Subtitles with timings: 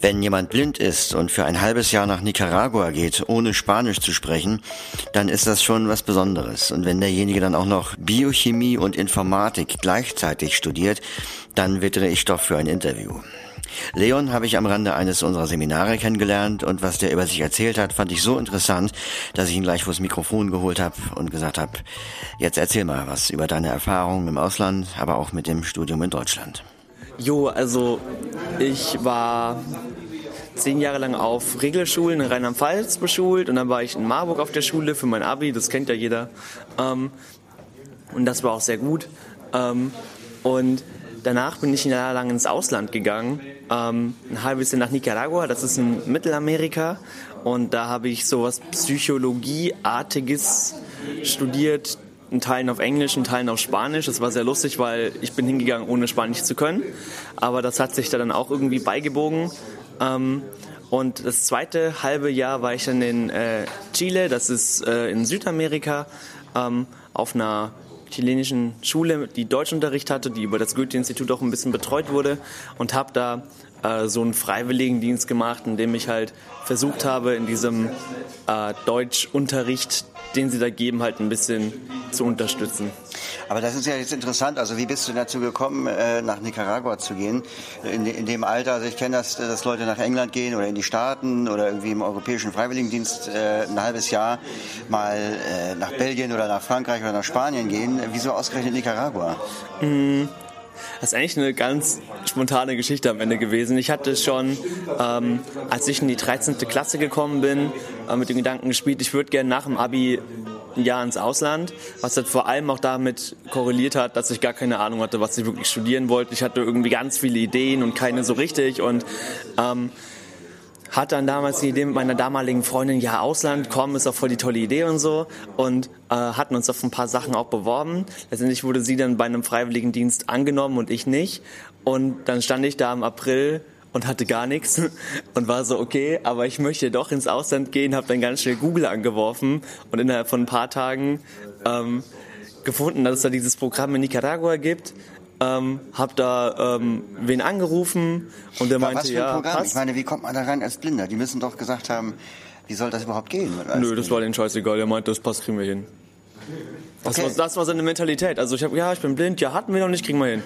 [0.00, 4.12] Wenn jemand blind ist und für ein halbes Jahr nach Nicaragua geht, ohne Spanisch zu
[4.12, 4.60] sprechen,
[5.12, 6.70] dann ist das schon was Besonderes.
[6.70, 11.00] Und wenn derjenige dann auch noch Biochemie und Informatik gleichzeitig studiert,
[11.54, 13.20] dann wittere ich Stoff für ein Interview.
[13.94, 17.78] Leon habe ich am Rande eines unserer Seminare kennengelernt und was der über sich erzählt
[17.78, 18.92] hat, fand ich so interessant,
[19.34, 21.78] dass ich ihn gleich vors Mikrofon geholt habe und gesagt habe,
[22.38, 26.10] jetzt erzähl mal was über deine Erfahrungen im Ausland, aber auch mit dem Studium in
[26.10, 26.62] Deutschland.
[27.18, 27.98] Jo, also
[28.58, 29.62] ich war
[30.54, 34.52] zehn Jahre lang auf Regelschulen in Rheinland-Pfalz beschult und dann war ich in Marburg auf
[34.52, 36.30] der Schule für mein Abi, das kennt ja jeder.
[36.78, 37.10] Ähm,
[38.14, 39.08] und das war auch sehr gut.
[39.52, 39.92] Ähm,
[40.42, 40.82] und
[41.22, 45.46] danach bin ich ein Jahr lang ins Ausland gegangen, ähm, ein halbes Jahr nach Nicaragua,
[45.46, 46.98] das ist in Mittelamerika.
[47.44, 50.74] Und da habe ich sowas Psychologieartiges
[51.22, 51.98] studiert,
[52.30, 54.06] in Teilen auf Englisch, in Teilen auf Spanisch.
[54.06, 56.82] Das war sehr lustig, weil ich bin hingegangen, ohne Spanisch zu können.
[57.36, 59.50] Aber das hat sich da dann auch irgendwie beigebogen.
[60.00, 60.42] Ähm,
[60.90, 65.24] und das zweite halbe Jahr war ich dann in äh, Chile, das ist äh, in
[65.24, 66.06] Südamerika,
[66.54, 67.72] ähm, auf einer
[68.10, 72.38] chilenischen Schule, die Deutschunterricht hatte, die über das Goethe-Institut auch ein bisschen betreut wurde
[72.78, 73.42] und habe da
[73.82, 76.32] äh, so einen Freiwilligendienst gemacht, in dem ich halt
[76.64, 77.88] versucht habe, in diesem
[78.46, 80.04] äh, Deutschunterricht
[80.36, 81.72] den sie da geben, halt ein bisschen
[82.12, 82.90] zu unterstützen.
[83.48, 84.58] Aber das ist ja jetzt interessant.
[84.58, 87.42] Also wie bist du dazu gekommen, äh, nach Nicaragua zu gehen?
[87.82, 90.74] In, in dem Alter, also ich kenne das, dass Leute nach England gehen oder in
[90.74, 94.38] die Staaten oder irgendwie im Europäischen Freiwilligendienst äh, ein halbes Jahr
[94.88, 98.00] mal äh, nach Belgien oder nach Frankreich oder nach Spanien gehen.
[98.12, 99.36] Wieso ausgerechnet Nicaragua?
[99.80, 100.28] Mhm.
[101.00, 103.76] Das ist eigentlich eine ganz spontane Geschichte am Ende gewesen.
[103.78, 104.56] Ich hatte schon,
[104.98, 106.58] ähm, als ich in die 13.
[106.68, 107.72] Klasse gekommen bin,
[108.08, 110.20] äh, mit dem Gedanken gespielt, ich würde gerne nach dem Abi
[110.76, 114.52] ein Jahr ins Ausland, was halt vor allem auch damit korreliert hat, dass ich gar
[114.52, 116.34] keine Ahnung hatte, was ich wirklich studieren wollte.
[116.34, 119.04] Ich hatte irgendwie ganz viele Ideen und keine so richtig und
[119.58, 119.90] ähm,
[120.96, 124.30] hatte dann damals die Idee mit meiner damaligen Freundin, ja, Ausland, kommen ist auch voll
[124.30, 125.26] die tolle Idee und so.
[125.56, 128.06] Und äh, hatten uns auf ein paar Sachen auch beworben.
[128.30, 131.42] Letztendlich wurde sie dann bei einem Freiwilligendienst angenommen und ich nicht.
[131.84, 133.60] Und dann stand ich da im April
[133.92, 134.80] und hatte gar nichts
[135.34, 138.56] und war so, okay, aber ich möchte doch ins Ausland gehen, habe dann ganz schnell
[138.56, 141.20] Google angeworfen und innerhalb von ein paar Tagen
[141.64, 142.02] ähm,
[142.64, 144.92] gefunden, dass es da dieses Programm in Nicaragua gibt
[145.40, 149.56] ähm, hab da ähm, wen angerufen und der meinte, Was für ein ja, Programm?
[149.56, 149.66] passt.
[149.68, 151.06] Ich meine, wie kommt man da rein als Blinder?
[151.06, 152.14] Die müssen doch gesagt haben,
[152.66, 153.52] wie soll das überhaupt gehen?
[153.78, 154.76] Nö, das war denen scheißegal.
[154.76, 155.86] Der meinte, das passt, kriegen wir hin.
[157.04, 157.28] Das, Okay.
[157.28, 158.38] war, das war seine Mentalität.
[158.38, 160.42] Also ich habe, ja, ich bin blind, ja, hatten wir noch nicht, kriegen wir hin.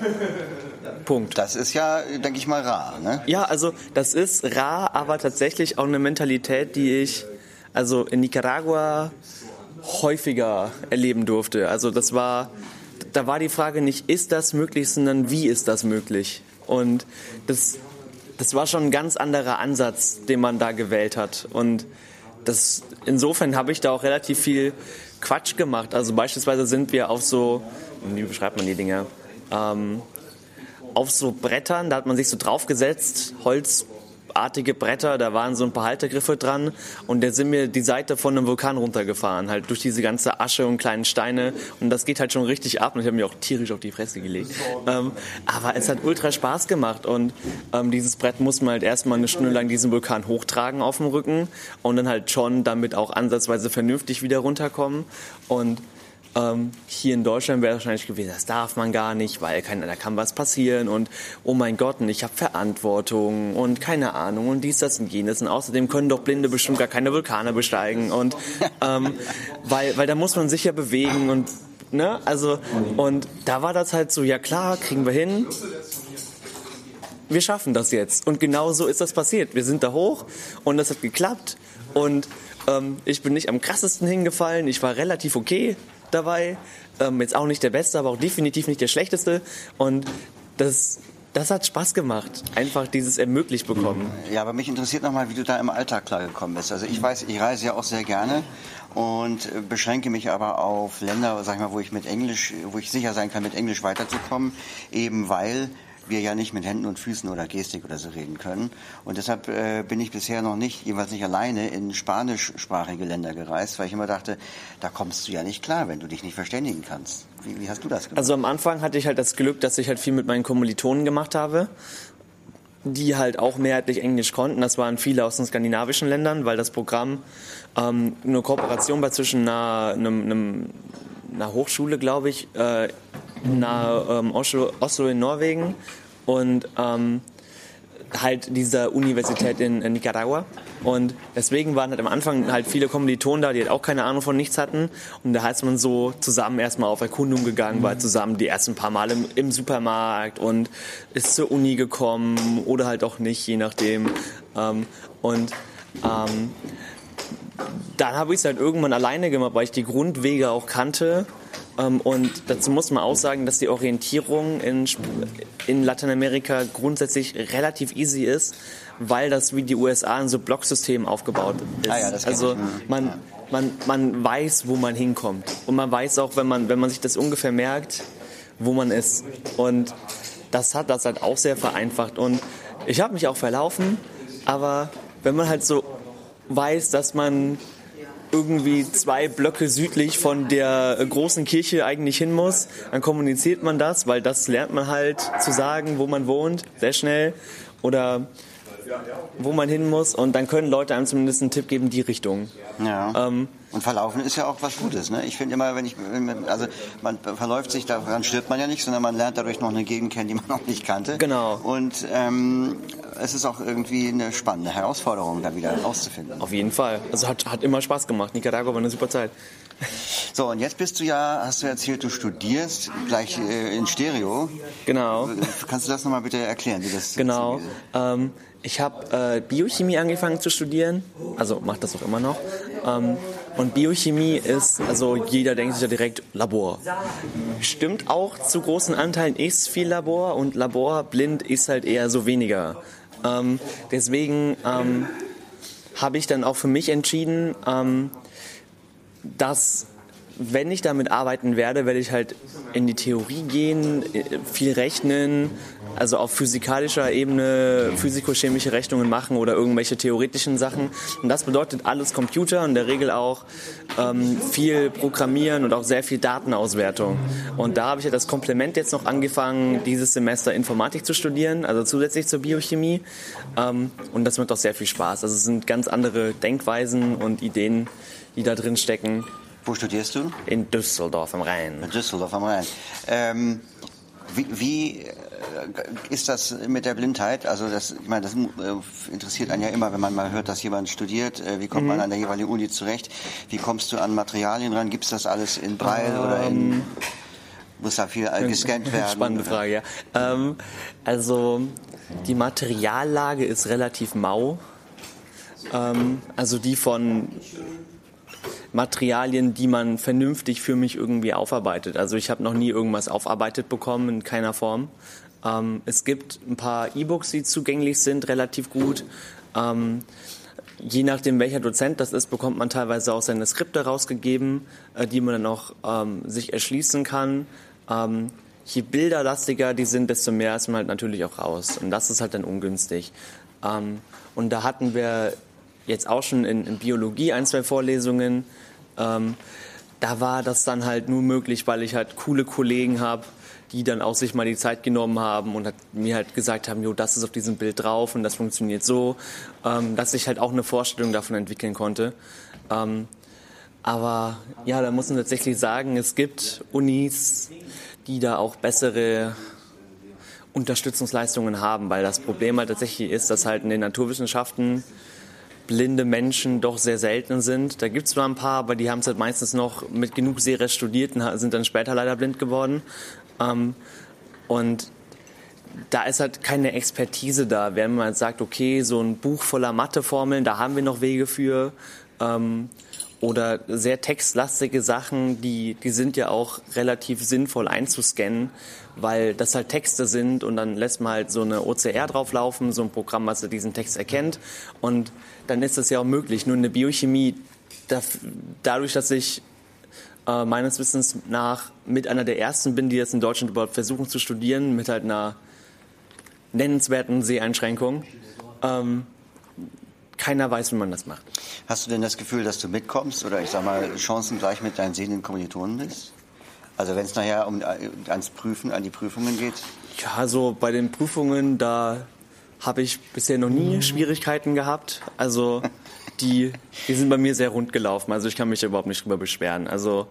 [1.04, 1.38] Punkt.
[1.38, 2.98] Das ist ja, denke ich mal, rar.
[3.02, 3.22] Ne?
[3.26, 7.24] Ja, also das ist rar, aber tatsächlich auch eine Mentalität, die ich
[7.72, 9.10] also in Nicaragua
[10.02, 11.68] häufiger erleben durfte.
[11.68, 12.50] Also das war,
[13.12, 16.42] da war die Frage nicht, ist das möglich, sondern wie ist das möglich?
[16.66, 17.06] Und
[17.46, 17.78] das,
[18.38, 21.48] das war schon ein ganz anderer Ansatz, den man da gewählt hat.
[21.50, 21.86] Und
[22.44, 24.72] das, insofern habe ich da auch relativ viel
[25.20, 25.94] Quatsch gemacht.
[25.94, 27.62] Also beispielsweise sind wir auf so,
[28.14, 29.06] wie beschreibt man die Dinge?
[29.50, 30.02] Ähm,
[30.94, 33.34] auf so Brettern, da hat man sich so draufgesetzt,
[34.30, 36.72] holzartige Bretter, da waren so ein paar Haltegriffe dran
[37.06, 40.66] und da sind mir die Seite von einem Vulkan runtergefahren, halt durch diese ganze Asche
[40.66, 43.34] und kleinen Steine und das geht halt schon richtig ab und ich habe mir auch
[43.40, 44.50] tierisch auf die Fresse gelegt.
[44.86, 45.12] Ähm,
[45.46, 47.32] aber es hat ultra Spaß gemacht und
[47.72, 51.06] ähm, dieses Brett muss man halt erstmal eine Stunde lang diesen Vulkan hochtragen auf dem
[51.06, 51.48] Rücken
[51.82, 55.04] und dann halt schon damit auch ansatzweise vernünftig wieder runterkommen
[55.48, 55.80] und
[56.34, 59.96] ähm, hier in Deutschland wäre wahrscheinlich gewesen, das darf man gar nicht, weil kann, da
[59.96, 61.10] kann was passieren und
[61.42, 65.42] oh mein Gott, und ich habe Verantwortung und keine Ahnung und dies, das und jenes
[65.42, 68.36] und außerdem können doch Blinde bestimmt gar keine Vulkane besteigen und
[68.80, 69.14] ähm,
[69.64, 71.50] weil, weil da muss man sich ja bewegen und
[71.90, 72.58] ne, also
[72.96, 75.46] und da war das halt so, ja klar, kriegen wir hin,
[77.28, 78.26] wir schaffen das jetzt.
[78.26, 79.54] Und genau so ist das passiert.
[79.54, 80.26] Wir sind da hoch
[80.64, 81.56] und das hat geklappt.
[81.94, 82.28] Und
[82.66, 84.66] ähm, ich bin nicht am krassesten hingefallen.
[84.66, 85.76] Ich war relativ okay
[86.10, 86.56] dabei.
[86.98, 89.40] Ähm, jetzt auch nicht der Beste, aber auch definitiv nicht der Schlechteste.
[89.78, 90.06] Und
[90.56, 91.00] das,
[91.32, 92.42] das hat Spaß gemacht.
[92.54, 94.10] Einfach dieses ermöglicht bekommen.
[94.30, 96.72] Ja, aber mich interessiert nochmal, wie du da im Alltag klargekommen bist.
[96.72, 98.42] Also ich weiß, ich reise ja auch sehr gerne
[98.94, 102.78] und äh, beschränke mich aber auf Länder, sag ich mal, wo ich mit Englisch, wo
[102.78, 104.52] ich sicher sein kann, mit Englisch weiterzukommen,
[104.90, 105.70] eben weil
[106.10, 108.70] wir ja nicht mit Händen und Füßen oder Gestik oder so reden können.
[109.04, 113.78] Und deshalb äh, bin ich bisher noch nicht, jeweils nicht alleine, in spanischsprachige Länder gereist,
[113.78, 114.36] weil ich immer dachte,
[114.80, 117.26] da kommst du ja nicht klar, wenn du dich nicht verständigen kannst.
[117.42, 118.18] Wie, wie hast du das gemacht?
[118.18, 121.04] Also am Anfang hatte ich halt das Glück, dass ich halt viel mit meinen Kommilitonen
[121.04, 121.68] gemacht habe,
[122.84, 124.60] die halt auch mehrheitlich Englisch konnten.
[124.60, 127.22] Das waren viele aus den skandinavischen Ländern, weil das Programm
[127.76, 130.70] ähm, eine Kooperation war zwischen einer, einem, einem,
[131.34, 132.88] einer Hochschule, glaube ich, äh,
[133.44, 135.74] nahe ähm, Oslo, Oslo in Norwegen
[136.26, 137.20] und ähm,
[138.18, 140.44] halt dieser Universität in, in Nicaragua.
[140.82, 144.22] Und deswegen waren halt am Anfang halt viele Kommilitonen da, die halt auch keine Ahnung
[144.22, 144.90] von nichts hatten.
[145.22, 148.90] Und da ist man so zusammen erstmal auf Erkundung gegangen, war zusammen die ersten paar
[148.90, 150.70] Mal im, im Supermarkt und
[151.14, 154.10] ist zur Uni gekommen oder halt auch nicht, je nachdem.
[154.56, 154.86] Ähm,
[155.22, 155.52] und
[156.02, 156.50] ähm,
[157.96, 161.26] dann habe ich es halt irgendwann alleine gemacht, weil ich die Grundwege auch kannte
[161.86, 164.86] und dazu muss man auch sagen, dass die Orientierung in,
[165.66, 168.54] in Lateinamerika grundsätzlich relativ easy ist,
[168.98, 171.90] weil das wie die USA ein so Blocksystem aufgebaut ist.
[171.90, 172.56] Ah ja, also
[172.88, 173.14] man,
[173.50, 175.44] man, man weiß, wo man hinkommt.
[175.66, 178.02] Und man weiß auch, wenn man, wenn man sich das ungefähr merkt,
[178.58, 179.24] wo man ist.
[179.56, 179.94] Und
[180.50, 182.18] das hat das halt auch sehr vereinfacht.
[182.18, 182.40] Und
[182.86, 183.98] ich habe mich auch verlaufen,
[184.44, 184.90] aber
[185.22, 185.84] wenn man halt so
[186.48, 187.58] weiß, dass man
[188.32, 194.06] irgendwie zwei Blöcke südlich von der großen Kirche eigentlich hin muss, dann kommuniziert man das,
[194.06, 197.34] weil das lernt man halt zu sagen, wo man wohnt, sehr schnell
[197.82, 198.26] oder
[199.38, 202.48] wo man hin muss und dann können Leute einem zumindest einen Tipp geben, die Richtung.
[202.84, 203.26] Ja.
[203.28, 205.10] Ähm, und verlaufen ist ja auch was Gutes.
[205.10, 205.24] Ne?
[205.26, 205.94] Ich finde immer, wenn ich,
[206.46, 206.66] also
[207.02, 210.12] man verläuft sich, daran stirbt man ja nicht, sondern man lernt dadurch noch eine Gegend
[210.12, 211.18] kennen, die man noch nicht kannte.
[211.18, 211.60] Genau.
[211.62, 212.78] Und ähm,
[213.20, 216.40] es ist auch irgendwie eine spannende Herausforderung, da wieder rauszufinden.
[216.40, 217.00] Auf jeden Fall.
[217.12, 218.34] Also hat, hat immer Spaß gemacht.
[218.34, 219.30] Nicaragua war eine super Zeit.
[220.32, 224.48] So, und jetzt bist du ja, hast du erzählt, du studierst gleich äh, in Stereo.
[224.86, 225.28] Genau.
[225.66, 227.60] Kannst du das nochmal bitte erklären, wie das Genau.
[227.92, 228.30] Ähm,
[228.62, 231.02] ich habe äh, Biochemie angefangen zu studieren,
[231.36, 232.36] also mache das auch immer noch.
[232.86, 233.16] Ähm,
[233.56, 236.78] und Biochemie ist, also jeder denkt sich ja direkt Labor.
[237.60, 242.26] Stimmt auch zu großen Anteilen ist viel Labor und Labor blind ist halt eher so
[242.26, 242.82] weniger.
[243.24, 243.58] Ähm,
[243.90, 245.06] deswegen ähm,
[245.96, 248.10] habe ich dann auch für mich entschieden, ähm,
[249.22, 249.86] dass
[250.38, 252.34] wenn ich damit arbeiten werde, werde ich halt
[252.72, 254.02] in die Theorie gehen,
[254.50, 255.50] viel rechnen,
[255.96, 260.90] also auf physikalischer Ebene physikochemische Rechnungen machen oder irgendwelche theoretischen Sachen.
[261.22, 263.44] Und das bedeutet alles Computer und in der Regel auch
[263.98, 267.18] ähm, viel Programmieren und auch sehr viel Datenauswertung.
[267.56, 271.64] Und da habe ich ja das Komplement jetzt noch angefangen, dieses Semester Informatik zu studieren,
[271.64, 273.02] also zusätzlich zur Biochemie.
[273.56, 275.24] Ähm, und das macht auch sehr viel Spaß.
[275.24, 277.88] Also es sind ganz andere Denkweisen und Ideen,
[278.36, 279.24] die da drin stecken.
[279.64, 280.32] Wo studierst du?
[280.46, 281.82] In Düsseldorf am Rhein.
[281.82, 282.66] In Düsseldorf am Rhein.
[283.06, 283.60] Ähm,
[284.34, 285.04] wie, wie,
[286.10, 287.46] ist das mit der Blindheit?
[287.46, 290.62] Also das, ich meine, das äh, interessiert einen ja immer, wenn man mal hört, dass
[290.62, 291.40] jemand studiert.
[291.40, 291.88] Äh, wie kommt mhm.
[291.88, 293.10] man an der jeweiligen Uni zurecht?
[293.48, 294.90] Wie kommst du an Materialien ran?
[294.90, 296.82] Gibt es das alles in Braille ähm, oder in ähm,
[297.78, 299.08] muss da viel gescannt werden?
[299.12, 299.82] Spannende Frage, ja.
[300.14, 300.56] Ähm,
[301.04, 301.62] also
[302.26, 304.58] die Materiallage ist relativ mau.
[305.72, 307.28] Ähm, also die von
[308.72, 311.96] Materialien, die man vernünftig für mich irgendwie aufarbeitet.
[311.96, 314.88] Also ich habe noch nie irgendwas aufarbeitet bekommen in keiner Form.
[315.44, 319.04] Ähm, es gibt ein paar E-Books, die zugänglich sind, relativ gut.
[319.56, 320.00] Ähm,
[320.78, 325.20] je nachdem, welcher Dozent das ist, bekommt man teilweise auch seine Skripte rausgegeben, äh, die
[325.20, 327.46] man dann auch ähm, sich erschließen kann.
[327.88, 328.30] Ähm,
[328.64, 331.78] je bilderlastiger die sind, desto mehr ist man halt natürlich auch raus.
[331.78, 333.12] Und das ist halt dann ungünstig.
[333.64, 334.00] Ähm,
[334.34, 335.34] und da hatten wir
[335.86, 338.44] jetzt auch schon in, in Biologie ein, zwei Vorlesungen.
[338.96, 339.34] Ähm,
[339.98, 343.24] da war das dann halt nur möglich, weil ich halt coole Kollegen habe,
[343.72, 346.92] die dann auch sich mal die Zeit genommen haben und mir halt gesagt haben, jo,
[346.92, 349.16] das ist auf diesem Bild drauf und das funktioniert so,
[349.64, 352.12] ähm, dass ich halt auch eine Vorstellung davon entwickeln konnte.
[352.70, 353.06] Ähm,
[353.82, 357.50] aber ja, da muss man tatsächlich sagen, es gibt Unis,
[358.06, 359.34] die da auch bessere
[360.52, 364.82] Unterstützungsleistungen haben, weil das Problem halt tatsächlich ist, dass halt in den Naturwissenschaften
[365.66, 367.80] blinde Menschen doch sehr selten sind.
[367.80, 370.40] Da gibt es zwar ein paar, aber die haben es halt meistens noch mit genug
[370.40, 372.82] Serie studiert und sind dann später leider blind geworden.
[373.40, 373.74] Ähm,
[374.48, 374.90] und
[375.90, 377.74] da ist halt keine Expertise da.
[377.74, 381.72] Wenn man sagt, okay, so ein Buch voller Matheformeln, da haben wir noch Wege für.
[382.20, 382.68] Ähm,
[383.20, 388.48] oder sehr textlastige Sachen, die, die sind ja auch relativ sinnvoll einzuscannen,
[388.96, 392.82] weil das halt Texte sind und dann lässt man halt so eine OCR drauflaufen, so
[392.82, 394.40] ein Programm, was diesen Text erkennt
[394.80, 395.12] und
[395.46, 396.46] dann ist das ja auch möglich.
[396.46, 397.34] Nur in der Biochemie,
[398.62, 399.42] dadurch, dass ich
[400.26, 404.08] äh, meines Wissens nach mit einer der ersten bin, die jetzt in Deutschland überhaupt versuchen
[404.08, 405.36] zu studieren, mit halt einer
[406.52, 408.04] nennenswerten Seheinschränkung,
[408.62, 409.06] ähm,
[410.16, 411.22] keiner weiß, wie man das macht.
[411.66, 414.78] Hast du denn das Gefühl, dass du mitkommst oder ich sag mal Chancen gleich mit
[414.78, 416.12] deinen sehenden Kommilitonen bist?
[416.76, 419.54] Also wenn es nachher um äh, ans Prüfen, an die Prüfungen geht?
[419.98, 422.06] Ja, so bei den Prüfungen, da
[422.60, 425.02] habe ich bisher noch nie Schwierigkeiten gehabt.
[425.16, 425.62] Also
[426.20, 426.52] die,
[426.88, 428.12] die sind bei mir sehr rund gelaufen.
[428.12, 429.66] Also ich kann mich überhaupt nicht drüber beschweren.
[429.66, 430.06] Also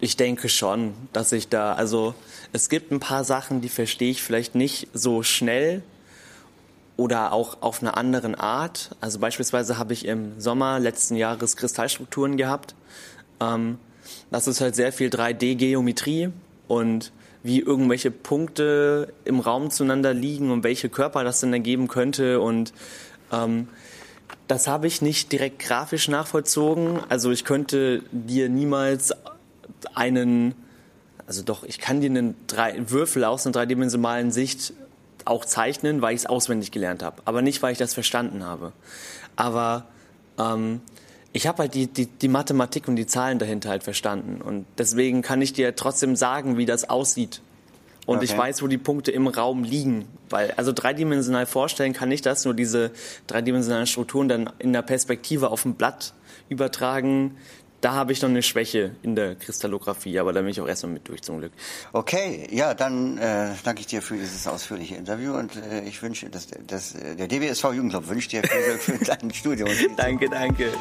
[0.00, 2.14] ich denke schon, dass ich da, also
[2.52, 5.82] es gibt ein paar Sachen, die verstehe ich vielleicht nicht so schnell
[6.96, 8.90] oder auch auf einer anderen Art.
[9.00, 12.74] Also beispielsweise habe ich im Sommer letzten Jahres Kristallstrukturen gehabt.
[13.40, 13.78] Ähm,
[14.30, 16.30] das ist halt sehr viel 3D-Geometrie
[16.66, 17.12] und
[17.42, 22.40] wie irgendwelche Punkte im Raum zueinander liegen und welche Körper das denn ergeben könnte.
[22.40, 22.72] Und
[23.32, 23.68] ähm,
[24.48, 27.00] das habe ich nicht direkt grafisch nachvollzogen.
[27.08, 29.12] Also ich könnte dir niemals
[29.94, 30.54] einen,
[31.26, 34.72] also doch, ich kann dir einen drei, Würfel aus einer dreidimensionalen Sicht
[35.26, 38.72] auch zeichnen, weil ich es auswendig gelernt habe, aber nicht, weil ich das verstanden habe.
[39.36, 39.84] Aber
[40.38, 40.80] ähm,
[41.34, 44.40] ich habe halt die, die, die Mathematik und die Zahlen dahinter halt verstanden.
[44.40, 47.42] Und deswegen kann ich dir trotzdem sagen, wie das aussieht.
[48.08, 48.24] Und okay.
[48.24, 50.08] ich weiß, wo die Punkte im Raum liegen.
[50.30, 52.90] Weil, also dreidimensional vorstellen kann ich das, nur diese
[53.26, 56.14] dreidimensionalen Strukturen dann in der Perspektive auf dem Blatt
[56.48, 57.36] übertragen,
[57.82, 60.94] da habe ich noch eine Schwäche in der Kristallographie, aber da bin ich auch erstmal
[60.94, 61.52] mit durch zum Glück.
[61.92, 66.30] Okay, ja, dann äh, danke ich dir für dieses ausführliche Interview und äh, ich wünsche,
[66.30, 69.68] dass, dass der DBSV Jugendclub wünscht dir für, für dein Studium.
[69.98, 70.72] danke, danke.